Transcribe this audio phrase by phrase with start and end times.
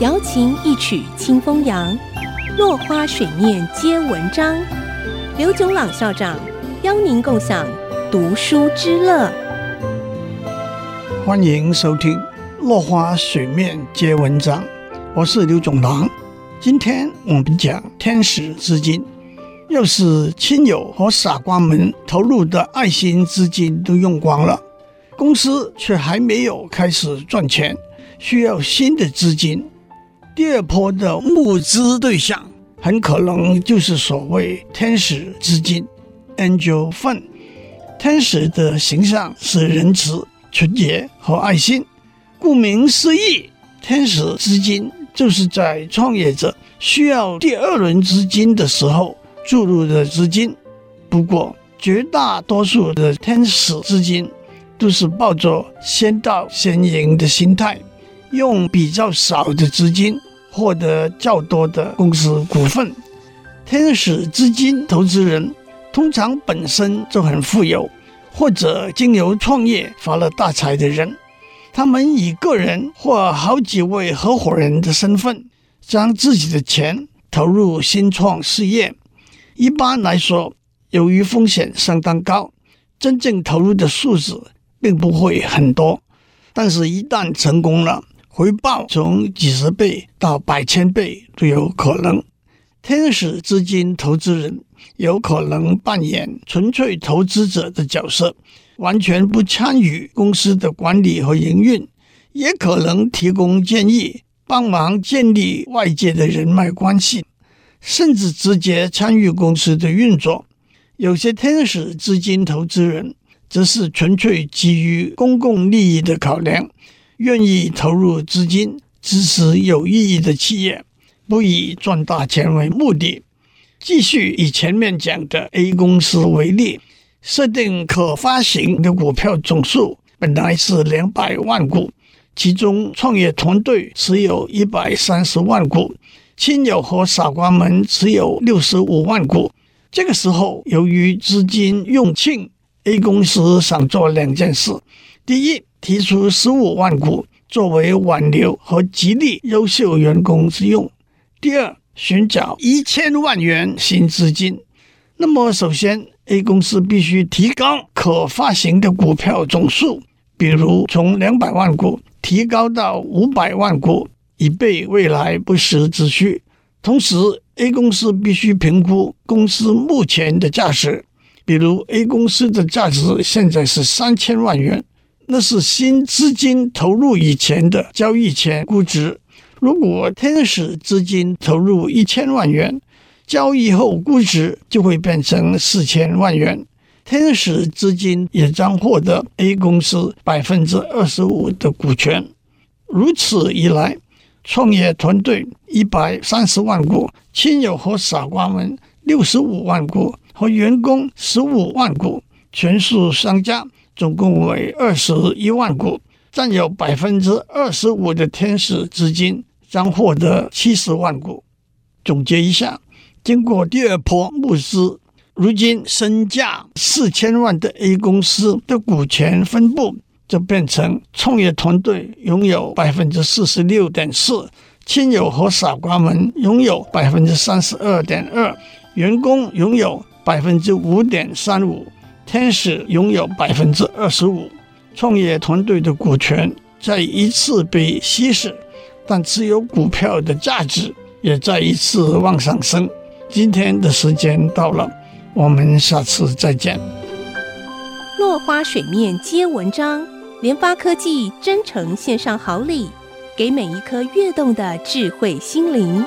[0.00, 1.94] 瑶琴一曲清风扬，
[2.56, 4.56] 落花水面皆文章。
[5.36, 6.40] 刘炯朗校长
[6.82, 7.66] 邀您共享
[8.10, 9.30] 读书之乐。
[11.26, 12.16] 欢迎收听
[12.60, 14.62] 《落花水面皆文章》，
[15.14, 16.08] 我是刘炯朗。
[16.58, 19.04] 今天我们讲天使资金。
[19.68, 24.58] 要是亲友和傻瓜们投入的爱心资金都用光了，
[25.18, 27.76] 公司却还没有开始赚钱，
[28.18, 29.62] 需要新的资金。
[30.40, 35.86] 第二波的募资对象很可能就是所谓天使资金
[36.38, 37.24] （Angel Fund）。
[37.98, 41.84] 天使的形象是仁慈、纯洁和爱心。
[42.38, 43.50] 顾名思义，
[43.82, 49.14] 天使资金就是在创业者需要第二轮资金的时候。
[49.46, 50.56] 注入的资金，
[51.10, 54.26] 不过绝大多数的天使资金
[54.78, 57.78] 都是抱着先到先赢的心态，
[58.32, 60.18] 用比较少的资金
[60.50, 62.94] 获得较多的公司股份。
[63.64, 65.54] 天使资金投资人
[65.92, 67.88] 通常本身就很富有，
[68.32, 71.16] 或者经由创业发了大财的人，
[71.72, 75.44] 他们以个人或好几位合伙人的身份，
[75.80, 78.94] 将自己的钱投入新创事业。
[79.54, 80.54] 一般来说，
[80.90, 82.52] 由于风险相当高，
[82.98, 86.00] 真正投入的数字并不会很多。
[86.52, 88.02] 但是，一旦成功了，
[88.40, 92.24] 回报从几十倍到百千倍都有可能。
[92.80, 94.60] 天使资金投资人
[94.96, 98.34] 有可能扮演纯粹投资者的角色，
[98.78, 101.86] 完全不参与公司的管理和营运，
[102.32, 107.22] 也可能提供建议，帮忙建立外界的人脉关系。
[107.82, 110.46] 甚至直接参与公司的运作，
[110.96, 113.14] 有些天使资金投资人
[113.50, 116.70] 则是纯粹基于公共利益的考量，
[117.20, 120.82] 愿意投入资金支持有意义的企业，
[121.28, 123.22] 不以赚大钱为目的。
[123.78, 126.80] 继续以前面讲的 A 公司为例，
[127.20, 131.90] 设定可发行的股票总数本来是两百万股，
[132.34, 135.94] 其中创业团队持有一百三十万股。
[136.38, 139.52] 亲友和傻瓜们持有六十五万股。
[139.92, 142.48] 这个时候，由于资金用尽
[142.84, 144.72] ，A 公司想做两件事：
[145.26, 150.86] 第一，提出十五万股作为挽留和激励优秀员工之用；
[151.40, 154.60] 第二，寻找一千万元新资金。
[155.16, 160.02] 那么，首先，A 公司必须提高可发行的股票总数，
[160.36, 164.08] 比如从两百万股提高到五百万股。
[164.42, 166.42] 以备未来不时之需。
[166.80, 167.14] 同时
[167.56, 171.04] ，A 公司必须评估公司目前的价值。
[171.44, 174.82] 比如，A 公司的价值现在是三千万元，
[175.32, 179.20] 那是新资金投入以前的交易前估值。
[179.60, 182.80] 如果天使资金投入一千万元，
[183.28, 186.66] 交易后估值就会变成四千万元。
[187.04, 192.26] 天使资金也将获得 A 公司百分之二十五的股权。
[192.88, 193.96] 如此一来，
[194.42, 202.20] 创业团队一百三十万股，亲友和傻瓜们六十五万股，和员工十五万股，
[202.52, 203.64] 全数相加，
[204.00, 206.00] 总共为二十一万股。
[206.32, 211.44] 占有百分之二十五的天使资金将获得七十万股。
[212.02, 212.80] 总结一下，
[213.22, 214.98] 经过第二波募资，
[215.34, 219.94] 如今身价四千万的 A 公司的股权分布。
[220.26, 224.48] 就变成创业团队拥有百分之四十六点四，
[224.86, 228.56] 亲友和傻瓜们拥有百分之三十二点二，
[228.94, 231.84] 员工拥有百分之五点三五，
[232.30, 234.48] 天使拥有百分之二十五。
[234.94, 236.48] 创业团队的股权
[236.80, 238.54] 再一次被稀释，
[239.04, 242.88] 但持有股票的价值也再一次往上升。
[243.28, 244.88] 今天的时间到了，
[245.34, 246.78] 我们下次再见。
[248.20, 250.06] 落花水面皆文章。
[250.40, 252.88] 联发科技真诚献上好礼，
[253.36, 256.02] 给每一颗跃动的智慧心灵。